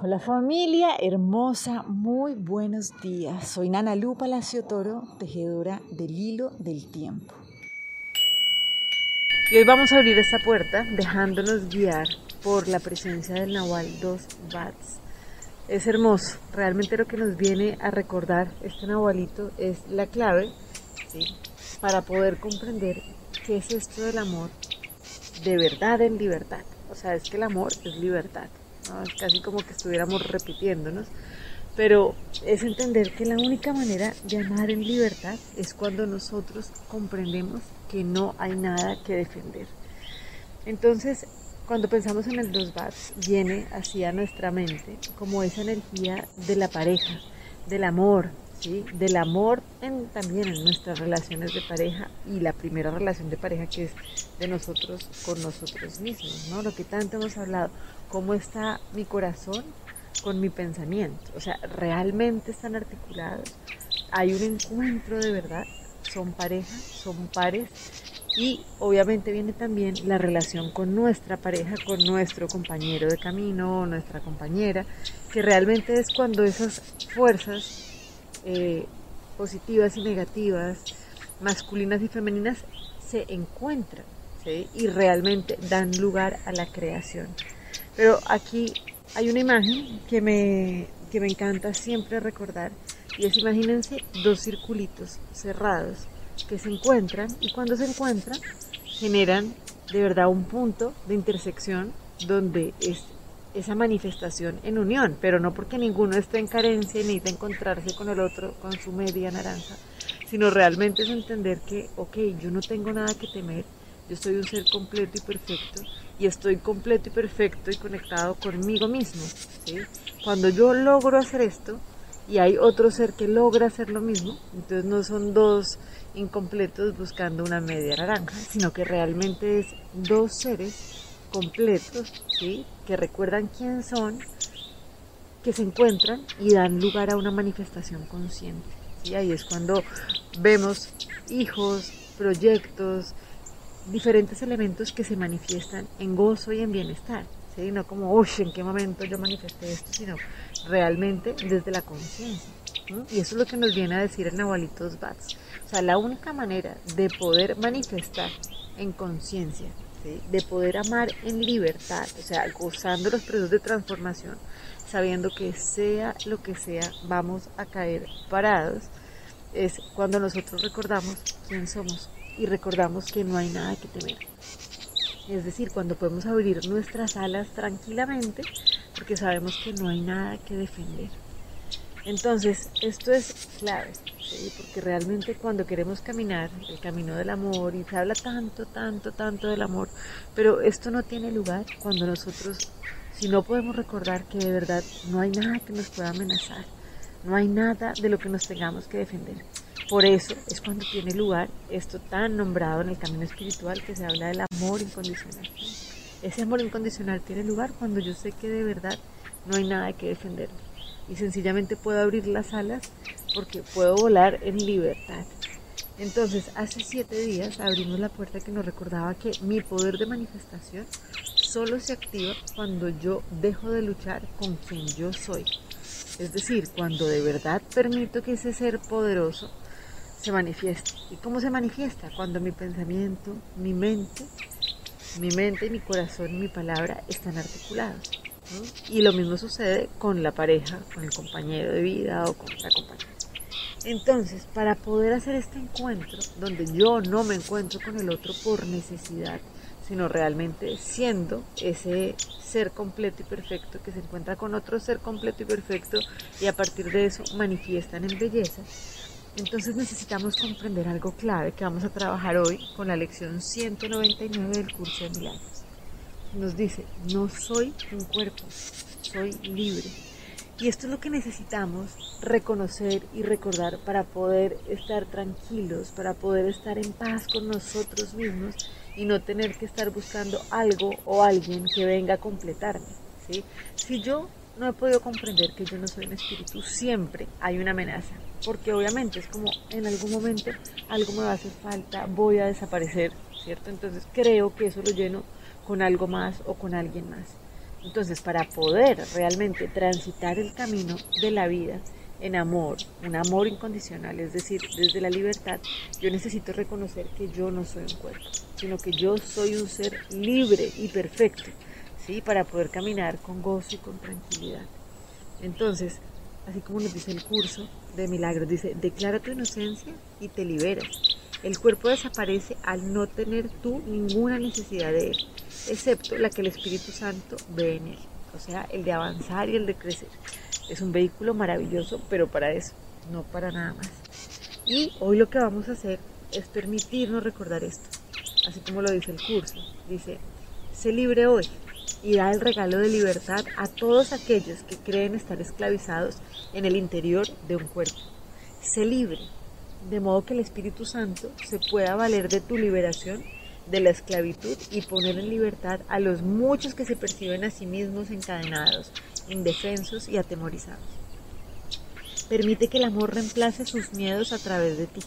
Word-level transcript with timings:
Hola 0.00 0.20
familia 0.20 0.90
hermosa, 1.00 1.82
muy 1.82 2.34
buenos 2.34 2.92
días. 3.02 3.48
Soy 3.48 3.68
Nana 3.68 3.96
Lu 3.96 4.14
Palacio 4.14 4.62
Toro, 4.62 5.02
tejedora 5.18 5.80
del 5.90 6.16
hilo 6.16 6.52
del 6.60 6.86
tiempo. 6.86 7.34
Y 9.50 9.56
hoy 9.56 9.64
vamos 9.64 9.90
a 9.90 9.96
abrir 9.96 10.16
esta 10.16 10.38
puerta 10.38 10.84
dejándonos 10.96 11.68
guiar 11.68 12.06
por 12.44 12.68
la 12.68 12.78
presencia 12.78 13.34
del 13.34 13.54
Nahual 13.54 13.88
2 14.00 14.26
Bats. 14.54 15.00
Es 15.66 15.88
hermoso, 15.88 16.38
realmente 16.52 16.96
lo 16.96 17.06
que 17.06 17.16
nos 17.16 17.36
viene 17.36 17.76
a 17.80 17.90
recordar 17.90 18.52
este 18.62 18.86
Nahualito 18.86 19.50
es 19.58 19.78
la 19.90 20.06
clave 20.06 20.48
para 21.80 22.02
poder 22.02 22.38
comprender 22.38 23.02
qué 23.44 23.56
es 23.56 23.72
esto 23.72 24.02
del 24.02 24.18
amor 24.18 24.50
de 25.42 25.56
verdad 25.56 26.00
en 26.02 26.18
libertad. 26.18 26.62
O 26.88 26.94
sea, 26.94 27.16
es 27.16 27.28
que 27.28 27.36
el 27.36 27.42
amor 27.42 27.72
es 27.84 27.96
libertad. 27.96 28.48
Es 29.02 29.14
casi 29.20 29.40
como 29.40 29.58
que 29.58 29.72
estuviéramos 29.72 30.26
repitiéndonos, 30.26 31.06
pero 31.76 32.14
es 32.44 32.62
entender 32.62 33.14
que 33.14 33.24
la 33.24 33.36
única 33.36 33.72
manera 33.72 34.12
de 34.24 34.38
amar 34.38 34.70
en 34.70 34.82
libertad 34.82 35.36
es 35.56 35.74
cuando 35.74 36.06
nosotros 36.06 36.70
comprendemos 36.88 37.60
que 37.90 38.02
no 38.02 38.34
hay 38.38 38.56
nada 38.56 38.96
que 39.04 39.14
defender. 39.14 39.66
Entonces, 40.66 41.26
cuando 41.66 41.88
pensamos 41.88 42.26
en 42.26 42.38
el 42.38 42.50
dos 42.50 42.74
bats, 42.74 43.12
viene 43.26 43.66
hacia 43.72 44.10
nuestra 44.12 44.50
mente 44.50 44.98
como 45.18 45.42
esa 45.42 45.60
energía 45.60 46.26
de 46.46 46.56
la 46.56 46.68
pareja, 46.68 47.20
del 47.68 47.84
amor, 47.84 48.30
¿sí? 48.60 48.84
del 48.94 49.16
amor 49.16 49.62
en, 49.80 50.06
también 50.08 50.48
en 50.48 50.64
nuestras 50.64 50.98
relaciones 50.98 51.54
de 51.54 51.62
pareja 51.62 52.08
y 52.26 52.40
la 52.40 52.52
primera 52.52 52.90
relación 52.90 53.30
de 53.30 53.36
pareja 53.36 53.66
que 53.66 53.84
es 53.84 53.92
de 54.38 54.48
nosotros 54.48 55.08
con 55.24 55.40
nosotros 55.42 56.00
mismos, 56.00 56.48
¿no? 56.50 56.62
Lo 56.62 56.74
que 56.74 56.84
tanto 56.84 57.16
hemos 57.16 57.36
hablado, 57.36 57.70
cómo 58.08 58.34
está 58.34 58.80
mi 58.94 59.04
corazón 59.04 59.64
con 60.22 60.40
mi 60.40 60.48
pensamiento, 60.48 61.32
o 61.36 61.40
sea, 61.40 61.58
realmente 61.76 62.50
están 62.50 62.74
articulados, 62.74 63.54
hay 64.10 64.34
un 64.34 64.42
encuentro 64.42 65.18
de 65.18 65.30
verdad, 65.30 65.64
son 66.02 66.32
parejas, 66.32 66.80
son 66.80 67.28
pares 67.28 67.68
y 68.36 68.60
obviamente 68.78 69.32
viene 69.32 69.52
también 69.52 69.94
la 70.06 70.18
relación 70.18 70.70
con 70.70 70.94
nuestra 70.94 71.36
pareja, 71.36 71.74
con 71.84 71.98
nuestro 72.04 72.46
compañero 72.48 73.08
de 73.08 73.18
camino, 73.18 73.86
nuestra 73.86 74.20
compañera, 74.20 74.84
que 75.32 75.42
realmente 75.42 75.94
es 75.94 76.08
cuando 76.14 76.44
esas 76.44 76.80
fuerzas 77.12 77.87
eh, 78.50 78.86
positivas 79.36 79.98
y 79.98 80.02
negativas, 80.02 80.78
masculinas 81.40 82.00
y 82.00 82.08
femeninas, 82.08 82.64
se 83.06 83.26
encuentran 83.28 84.06
y 84.74 84.86
realmente 84.86 85.58
dan 85.68 85.94
lugar 85.98 86.38
a 86.46 86.52
la 86.52 86.64
creación. 86.64 87.28
Pero 87.94 88.18
aquí 88.26 88.72
hay 89.14 89.28
una 89.28 89.40
imagen 89.40 90.00
que 90.08 90.22
me, 90.22 90.86
que 91.12 91.20
me 91.20 91.26
encanta 91.26 91.74
siempre 91.74 92.20
recordar 92.20 92.72
y 93.18 93.26
es 93.26 93.36
imagínense 93.36 93.98
dos 94.24 94.40
circulitos 94.40 95.18
cerrados 95.34 96.06
que 96.48 96.58
se 96.58 96.70
encuentran 96.70 97.28
y 97.40 97.52
cuando 97.52 97.76
se 97.76 97.84
encuentran 97.84 98.38
generan 98.86 99.52
de 99.92 100.02
verdad 100.02 100.28
un 100.28 100.44
punto 100.44 100.94
de 101.06 101.14
intersección 101.14 101.92
donde 102.26 102.72
es 102.80 103.04
esa 103.54 103.74
manifestación 103.74 104.60
en 104.62 104.78
unión, 104.78 105.16
pero 105.20 105.40
no 105.40 105.54
porque 105.54 105.78
ninguno 105.78 106.16
esté 106.16 106.38
en 106.38 106.46
carencia 106.46 107.00
y 107.00 107.04
necesita 107.04 107.30
encontrarse 107.30 107.94
con 107.94 108.08
el 108.08 108.20
otro 108.20 108.54
con 108.60 108.72
su 108.78 108.92
media 108.92 109.30
naranja, 109.30 109.76
sino 110.26 110.50
realmente 110.50 111.02
es 111.02 111.10
entender 111.10 111.60
que, 111.60 111.88
ok, 111.96 112.16
yo 112.40 112.50
no 112.50 112.60
tengo 112.60 112.92
nada 112.92 113.14
que 113.14 113.26
temer, 113.26 113.64
yo 114.08 114.16
soy 114.16 114.36
un 114.36 114.44
ser 114.44 114.64
completo 114.70 115.18
y 115.18 115.20
perfecto 115.20 115.82
y 116.18 116.26
estoy 116.26 116.56
completo 116.56 117.08
y 117.08 117.12
perfecto 117.12 117.70
y 117.70 117.76
conectado 117.76 118.34
conmigo 118.34 118.88
mismo. 118.88 119.22
Cuando 120.24 120.48
yo 120.48 120.74
logro 120.74 121.18
hacer 121.18 121.40
esto 121.42 121.78
y 122.28 122.38
hay 122.38 122.58
otro 122.58 122.90
ser 122.90 123.12
que 123.12 123.28
logra 123.28 123.66
hacer 123.66 123.90
lo 123.90 124.00
mismo, 124.00 124.38
entonces 124.54 124.84
no 124.84 125.02
son 125.02 125.32
dos 125.32 125.78
incompletos 126.14 126.96
buscando 126.96 127.44
una 127.44 127.60
media 127.60 127.96
naranja, 127.96 128.34
sino 128.34 128.72
que 128.72 128.84
realmente 128.84 129.60
es 129.60 129.66
dos 129.94 130.38
seres 130.38 131.04
completos, 131.30 132.24
¿sí? 132.38 132.66
Que 132.88 132.96
recuerdan 132.96 133.48
quién 133.48 133.82
son, 133.82 134.18
que 135.44 135.52
se 135.52 135.60
encuentran 135.60 136.22
y 136.40 136.54
dan 136.54 136.80
lugar 136.80 137.12
a 137.12 137.18
una 137.18 137.30
manifestación 137.30 138.06
consciente. 138.06 138.66
Y 139.04 139.12
ahí 139.12 139.30
es 139.30 139.44
cuando 139.44 139.82
vemos 140.40 140.88
hijos, 141.28 141.92
proyectos, 142.16 143.12
diferentes 143.92 144.40
elementos 144.40 144.92
que 144.92 145.04
se 145.04 145.16
manifiestan 145.16 145.86
en 145.98 146.16
gozo 146.16 146.50
y 146.50 146.62
en 146.62 146.72
bienestar. 146.72 147.26
¿sí? 147.54 147.70
No 147.72 147.86
como, 147.86 148.10
uy, 148.14 148.26
¿en 148.38 148.54
qué 148.54 148.64
momento 148.64 149.04
yo 149.04 149.18
manifesté 149.18 149.70
esto? 149.70 149.92
Sino 149.92 150.16
realmente 150.66 151.34
desde 151.46 151.70
la 151.70 151.82
conciencia. 151.82 152.50
Y 153.10 153.20
eso 153.20 153.34
es 153.34 153.38
lo 153.40 153.44
que 153.44 153.58
nos 153.58 153.74
viene 153.74 153.96
a 153.96 153.98
decir 153.98 154.28
el 154.28 154.34
Nahualitos 154.34 154.98
Bats. 154.98 155.36
O 155.66 155.68
sea, 155.68 155.82
la 155.82 155.98
única 155.98 156.32
manera 156.32 156.78
de 156.96 157.10
poder 157.10 157.54
manifestar 157.58 158.30
en 158.78 158.92
conciencia 158.92 159.68
de 160.04 160.42
poder 160.42 160.76
amar 160.76 161.08
en 161.24 161.44
libertad, 161.44 162.06
o 162.18 162.22
sea, 162.22 162.50
gozando 162.52 163.10
los 163.10 163.22
procesos 163.22 163.50
de 163.50 163.60
transformación, 163.60 164.36
sabiendo 164.86 165.30
que 165.30 165.52
sea 165.52 166.14
lo 166.26 166.42
que 166.42 166.54
sea, 166.54 166.90
vamos 167.04 167.48
a 167.56 167.66
caer 167.66 168.06
parados, 168.30 168.84
es 169.54 169.78
cuando 169.94 170.20
nosotros 170.20 170.62
recordamos 170.62 171.16
quién 171.48 171.66
somos 171.66 172.10
y 172.36 172.46
recordamos 172.46 173.10
que 173.10 173.24
no 173.24 173.36
hay 173.36 173.48
nada 173.48 173.76
que 173.76 173.88
temer. 173.88 174.18
Es 175.28 175.44
decir, 175.44 175.70
cuando 175.70 175.94
podemos 175.94 176.24
abrir 176.24 176.66
nuestras 176.68 177.16
alas 177.16 177.48
tranquilamente 177.48 178.42
porque 178.94 179.16
sabemos 179.16 179.60
que 179.62 179.72
no 179.74 179.88
hay 179.88 180.00
nada 180.00 180.38
que 180.38 180.56
defender. 180.56 181.10
Entonces, 182.04 182.70
esto 182.80 183.12
es 183.12 183.48
clave, 183.58 183.92
porque 184.56 184.80
realmente 184.80 185.34
cuando 185.34 185.66
queremos 185.66 186.00
caminar 186.00 186.50
el 186.68 186.78
camino 186.80 187.16
del 187.16 187.30
amor, 187.30 187.74
y 187.74 187.84
se 187.84 187.96
habla 187.96 188.14
tanto, 188.14 188.66
tanto, 188.66 189.12
tanto 189.12 189.48
del 189.48 189.62
amor, 189.62 189.88
pero 190.34 190.60
esto 190.60 190.90
no 190.90 191.02
tiene 191.02 191.32
lugar 191.32 191.66
cuando 191.80 192.06
nosotros, 192.06 192.70
si 193.12 193.28
no 193.28 193.42
podemos 193.42 193.76
recordar 193.76 194.24
que 194.24 194.38
de 194.38 194.52
verdad 194.52 194.82
no 195.10 195.20
hay 195.20 195.30
nada 195.30 195.58
que 195.58 195.72
nos 195.72 195.90
pueda 195.90 196.10
amenazar, 196.10 196.64
no 197.24 197.34
hay 197.34 197.48
nada 197.48 197.92
de 198.00 198.08
lo 198.08 198.18
que 198.18 198.28
nos 198.28 198.46
tengamos 198.46 198.86
que 198.86 198.98
defender. 198.98 199.36
Por 199.88 200.04
eso 200.04 200.34
es 200.46 200.60
cuando 200.60 200.84
tiene 200.90 201.12
lugar 201.12 201.48
esto 201.70 201.98
tan 201.98 202.36
nombrado 202.36 202.82
en 202.82 202.90
el 202.90 202.98
camino 202.98 203.24
espiritual 203.24 203.82
que 203.82 203.96
se 203.96 204.04
habla 204.04 204.28
del 204.28 204.44
amor 204.52 204.80
incondicional. 204.82 205.50
Ese 206.22 206.42
amor 206.42 206.60
incondicional 206.60 207.22
tiene 207.22 207.42
lugar 207.44 207.72
cuando 207.78 208.00
yo 208.00 208.12
sé 208.12 208.32
que 208.32 208.48
de 208.48 208.64
verdad 208.64 208.98
no 209.46 209.56
hay 209.56 209.66
nada 209.66 209.92
que 209.94 210.08
defenderme 210.08 210.67
y 211.08 211.16
sencillamente 211.16 211.76
puedo 211.76 212.00
abrir 212.00 212.26
las 212.26 212.52
alas 212.52 212.90
porque 213.34 213.62
puedo 213.74 213.96
volar 213.96 214.38
en 214.42 214.56
libertad. 214.58 215.24
Entonces, 215.98 216.50
hace 216.54 216.80
siete 216.80 217.18
días 217.20 217.58
abrimos 217.58 217.98
la 217.98 218.08
puerta 218.08 218.38
que 218.38 218.52
nos 218.52 218.64
recordaba 218.64 219.14
que 219.14 219.32
mi 219.42 219.60
poder 219.60 219.98
de 219.98 220.06
manifestación 220.06 220.86
solo 221.34 221.80
se 221.80 221.94
activa 221.94 222.34
cuando 222.54 222.88
yo 222.88 223.22
dejo 223.40 223.70
de 223.70 223.82
luchar 223.82 224.22
con 224.38 224.56
quien 224.56 224.86
yo 224.86 225.12
soy. 225.12 225.44
Es 226.18 226.32
decir, 226.32 226.68
cuando 226.76 227.06
de 227.06 227.20
verdad 227.22 227.62
permito 227.74 228.22
que 228.22 228.32
ese 228.32 228.52
ser 228.52 228.78
poderoso 228.78 229.50
se 230.20 230.30
manifieste. 230.30 230.92
¿Y 231.10 231.16
cómo 231.16 231.40
se 231.40 231.50
manifiesta? 231.50 232.10
Cuando 232.16 232.40
mi 232.40 232.52
pensamiento, 232.52 233.34
mi 233.56 233.72
mente, 233.72 234.24
mi 235.20 235.30
mente, 235.30 235.70
mi 235.70 235.80
corazón 235.80 236.30
y 236.30 236.38
mi 236.38 236.48
palabra 236.48 237.02
están 237.08 237.38
articulados. 237.38 238.10
Y 238.88 239.02
lo 239.02 239.12
mismo 239.12 239.36
sucede 239.36 239.88
con 239.98 240.22
la 240.22 240.32
pareja, 240.32 240.78
con 240.94 241.04
el 241.04 241.10
compañero 241.10 241.72
de 241.72 241.82
vida 241.82 242.24
o 242.24 242.34
con 242.34 242.48
la 242.60 242.70
compañera. 242.70 243.08
Entonces, 243.84 244.46
para 244.52 244.74
poder 244.74 245.12
hacer 245.12 245.36
este 245.36 245.58
encuentro, 245.58 246.18
donde 246.40 246.66
yo 246.72 247.00
no 247.00 247.24
me 247.24 247.36
encuentro 247.36 247.80
con 247.84 247.98
el 247.98 248.10
otro 248.10 248.34
por 248.44 248.66
necesidad, 248.66 249.40
sino 249.86 250.08
realmente 250.08 250.76
siendo 250.76 251.44
ese 251.60 252.14
ser 252.42 252.72
completo 252.72 253.22
y 253.22 253.24
perfecto 253.24 253.80
que 253.82 253.92
se 253.92 254.00
encuentra 254.00 254.36
con 254.36 254.54
otro 254.54 254.80
ser 254.80 254.98
completo 254.98 255.42
y 255.42 255.46
perfecto 255.46 255.98
y 256.40 256.46
a 256.46 256.52
partir 256.52 256.90
de 256.90 257.06
eso 257.06 257.22
manifiestan 257.36 258.04
en 258.04 258.18
belleza, 258.18 258.62
entonces 259.36 259.76
necesitamos 259.76 260.36
comprender 260.36 260.88
algo 260.88 261.12
clave 261.12 261.52
que 261.52 261.64
vamos 261.64 261.84
a 261.84 261.90
trabajar 261.90 262.36
hoy 262.36 262.58
con 262.76 262.88
la 262.88 262.96
lección 262.96 263.40
199 263.40 264.50
del 264.50 264.72
curso 264.74 265.04
de 265.04 265.10
milagros 265.10 265.57
nos 266.34 266.56
dice, 266.56 266.84
no 267.12 267.28
soy 267.28 267.74
un 267.92 268.04
cuerpo, 268.04 268.44
soy 269.02 269.32
libre. 269.42 269.88
Y 270.60 270.66
esto 270.66 270.86
es 270.86 270.90
lo 270.90 270.98
que 270.98 271.08
necesitamos 271.08 272.18
reconocer 272.20 273.02
y 273.14 273.22
recordar 273.22 273.78
para 273.84 274.02
poder 274.02 274.58
estar 274.68 275.06
tranquilos, 275.06 275.92
para 275.94 276.14
poder 276.14 276.46
estar 276.46 276.78
en 276.78 276.92
paz 276.92 277.28
con 277.32 277.46
nosotros 277.46 278.14
mismos 278.14 278.56
y 278.96 279.04
no 279.04 279.22
tener 279.22 279.56
que 279.56 279.66
estar 279.66 279.90
buscando 279.90 280.42
algo 280.50 280.90
o 281.04 281.22
alguien 281.22 281.64
que 281.72 281.84
venga 281.84 282.14
a 282.14 282.18
completarme. 282.18 282.86
¿sí? 283.30 283.44
Si 283.76 284.02
yo 284.02 284.28
no 284.58 284.68
he 284.68 284.72
podido 284.72 285.00
comprender 285.00 285.54
que 285.54 285.64
yo 285.64 285.78
no 285.78 285.86
soy 285.86 286.06
un 286.06 286.14
espíritu, 286.14 286.60
siempre 286.60 287.28
hay 287.40 287.58
una 287.58 287.70
amenaza, 287.70 288.14
porque 288.44 288.72
obviamente 288.72 289.20
es 289.20 289.28
como 289.28 289.48
en 289.70 289.86
algún 289.86 290.10
momento 290.10 290.50
algo 290.88 291.12
me 291.12 291.22
va 291.22 291.30
a 291.30 291.34
hacer 291.34 291.52
falta, 291.62 292.06
voy 292.06 292.38
a 292.38 292.46
desaparecer, 292.46 293.12
¿cierto? 293.44 293.70
Entonces 293.70 294.08
creo 294.12 294.54
que 294.56 294.66
eso 294.66 294.82
lo 294.82 294.90
lleno 294.90 295.22
con 295.68 295.82
algo 295.82 296.06
más 296.06 296.42
o 296.46 296.54
con 296.54 296.74
alguien 296.74 297.10
más. 297.10 297.28
Entonces, 297.84 298.22
para 298.22 298.48
poder 298.48 298.98
realmente 299.14 299.68
transitar 299.68 300.38
el 300.38 300.54
camino 300.54 300.96
de 301.20 301.30
la 301.30 301.46
vida 301.46 301.78
en 302.20 302.36
amor, 302.36 302.78
un 303.06 303.14
amor 303.14 303.46
incondicional, 303.46 304.18
es 304.18 304.32
decir, 304.32 304.62
desde 304.76 305.00
la 305.02 305.10
libertad, 305.10 305.60
yo 306.00 306.10
necesito 306.10 306.54
reconocer 306.54 307.06
que 307.18 307.28
yo 307.28 307.50
no 307.50 307.66
soy 307.66 307.82
un 307.82 307.98
cuerpo, 307.98 308.24
sino 308.56 308.78
que 308.78 308.92
yo 308.92 309.18
soy 309.18 309.56
un 309.56 309.68
ser 309.68 309.92
libre 310.10 310.72
y 310.78 310.88
perfecto, 310.88 311.50
¿sí? 312.04 312.22
Para 312.22 312.44
poder 312.44 312.70
caminar 312.70 313.18
con 313.18 313.42
gozo 313.42 313.74
y 313.74 313.78
con 313.78 313.98
tranquilidad. 313.98 314.64
Entonces, 315.42 315.98
así 316.48 316.60
como 316.60 316.80
nos 316.80 316.94
dice 316.94 317.10
el 317.10 317.22
curso 317.22 317.68
de 317.94 318.08
milagros, 318.08 318.48
dice, 318.48 318.74
declara 318.74 319.20
tu 319.20 319.32
inocencia 319.32 319.92
y 320.18 320.28
te 320.28 320.46
liberas. 320.46 321.17
El 321.42 321.56
cuerpo 321.58 321.88
desaparece 321.88 322.56
al 322.64 322.92
no 322.92 323.06
tener 323.06 323.48
tú 323.62 323.80
ninguna 323.86 324.40
necesidad 324.40 324.90
de 324.90 325.10
él, 325.10 325.16
excepto 325.68 326.18
la 326.18 326.30
que 326.30 326.40
el 326.40 326.48
Espíritu 326.48 326.90
Santo 326.90 327.36
ve 327.50 327.76
en 327.76 327.86
él, 327.88 327.98
o 328.34 328.40
sea, 328.40 328.62
el 328.72 328.82
de 328.82 328.92
avanzar 328.92 329.48
y 329.48 329.54
el 329.54 329.64
de 329.64 329.76
crecer. 329.76 330.08
Es 330.68 330.80
un 330.80 330.90
vehículo 330.90 331.34
maravilloso, 331.34 332.00
pero 332.10 332.26
para 332.26 332.52
eso, 332.52 332.72
no 333.12 333.22
para 333.22 333.52
nada 333.52 333.74
más. 333.74 333.90
Y 334.66 334.92
hoy 334.98 335.16
lo 335.16 335.30
que 335.30 335.38
vamos 335.38 335.68
a 335.68 335.72
hacer 335.72 336.00
es 336.32 336.46
permitirnos 336.48 337.22
recordar 337.22 337.62
esto, 337.62 337.88
así 338.48 338.58
como 338.60 338.82
lo 338.82 338.90
dice 338.90 339.12
el 339.12 339.22
curso. 339.22 339.54
Dice, 339.88 340.18
sé 340.74 340.90
libre 340.90 341.28
hoy 341.28 341.48
y 342.02 342.16
da 342.16 342.32
el 342.32 342.40
regalo 342.40 342.78
de 342.78 342.88
libertad 342.88 343.44
a 343.56 343.68
todos 343.68 344.12
aquellos 344.12 344.64
que 344.64 344.76
creen 344.76 345.14
estar 345.14 345.40
esclavizados 345.40 346.16
en 346.52 346.64
el 346.64 346.74
interior 346.74 347.26
de 347.46 347.56
un 347.56 347.68
cuerpo. 347.68 348.00
Sé 348.60 348.84
libre, 348.84 349.20
de 349.90 350.00
modo 350.00 350.24
que 350.24 350.34
el 350.34 350.40
Espíritu 350.40 350.84
Santo 350.84 351.30
se 351.48 351.58
pueda 351.70 351.96
valer 351.96 352.28
de 352.28 352.40
tu 352.40 352.56
liberación 352.56 353.22
de 353.70 353.80
la 353.80 353.90
esclavitud 353.90 354.56
y 354.70 354.82
poner 354.82 355.18
en 355.18 355.28
libertad 355.28 355.80
a 355.88 356.00
los 356.00 356.22
muchos 356.22 356.74
que 356.74 356.84
se 356.84 356.96
perciben 356.96 357.44
a 357.44 357.50
sí 357.50 357.66
mismos 357.66 358.10
encadenados, 358.10 358.92
indefensos 359.28 360.08
y 360.08 360.16
atemorizados. 360.16 360.80
Permite 362.28 362.68
que 362.68 362.78
el 362.78 362.84
amor 362.84 363.14
reemplace 363.14 363.64
sus 363.64 363.92
miedos 363.92 364.32
a 364.32 364.38
través 364.38 364.78
de 364.78 364.86
ti. 364.86 365.00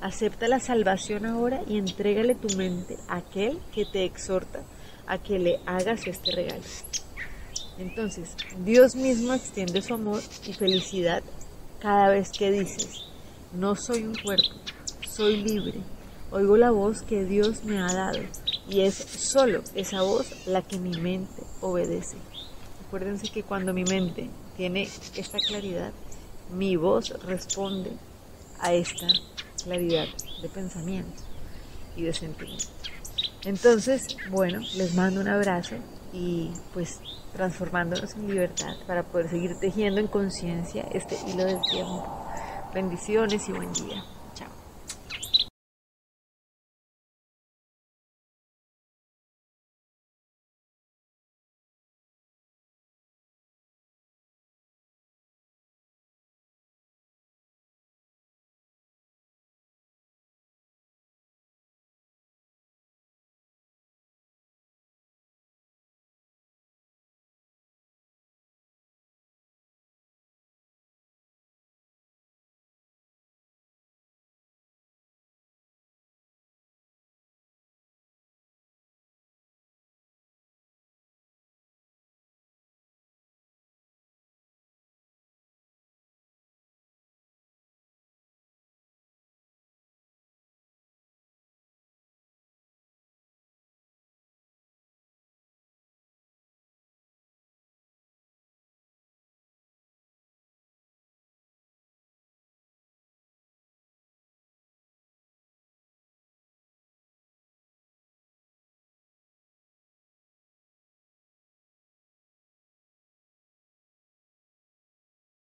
Acepta 0.00 0.48
la 0.48 0.60
salvación 0.60 1.26
ahora 1.26 1.62
y 1.68 1.78
entrégale 1.78 2.34
tu 2.34 2.56
mente 2.56 2.96
a 3.08 3.18
aquel 3.18 3.58
que 3.72 3.84
te 3.84 4.04
exhorta 4.04 4.62
a 5.06 5.18
que 5.18 5.38
le 5.38 5.60
hagas 5.66 6.06
este 6.06 6.32
regalo. 6.32 6.62
Entonces, 7.78 8.36
Dios 8.64 8.94
mismo 8.94 9.32
extiende 9.32 9.82
su 9.82 9.94
amor 9.94 10.22
y 10.46 10.52
felicidad 10.52 11.22
cada 11.80 12.10
vez 12.10 12.30
que 12.30 12.50
dices, 12.50 13.11
no 13.52 13.76
soy 13.76 14.04
un 14.04 14.14
cuerpo, 14.14 14.54
soy 15.08 15.36
libre. 15.42 15.80
Oigo 16.30 16.56
la 16.56 16.70
voz 16.70 17.02
que 17.02 17.24
Dios 17.24 17.64
me 17.64 17.78
ha 17.78 17.92
dado 17.92 18.20
y 18.68 18.80
es 18.80 18.94
solo 18.94 19.62
esa 19.74 20.02
voz 20.02 20.46
la 20.46 20.62
que 20.62 20.78
mi 20.78 20.98
mente 20.98 21.42
obedece. 21.60 22.16
Acuérdense 22.86 23.30
que 23.30 23.42
cuando 23.42 23.74
mi 23.74 23.84
mente 23.84 24.30
tiene 24.56 24.88
esta 25.16 25.38
claridad, 25.38 25.92
mi 26.50 26.76
voz 26.76 27.10
responde 27.24 27.92
a 28.60 28.72
esta 28.72 29.08
claridad 29.62 30.06
de 30.40 30.48
pensamiento 30.48 31.22
y 31.96 32.04
de 32.04 32.14
sentimiento. 32.14 32.68
Entonces, 33.44 34.16
bueno, 34.30 34.60
les 34.76 34.94
mando 34.94 35.20
un 35.20 35.28
abrazo 35.28 35.76
y 36.12 36.50
pues 36.72 37.00
transformándonos 37.34 38.14
en 38.14 38.28
libertad 38.28 38.76
para 38.86 39.02
poder 39.02 39.30
seguir 39.30 39.58
tejiendo 39.58 40.00
en 40.00 40.06
conciencia 40.06 40.86
este 40.92 41.16
hilo 41.26 41.44
del 41.44 41.60
tiempo. 41.70 42.22
Bendiciones 42.74 43.48
y 43.50 43.52
buen 43.52 43.70
día. 43.74 44.02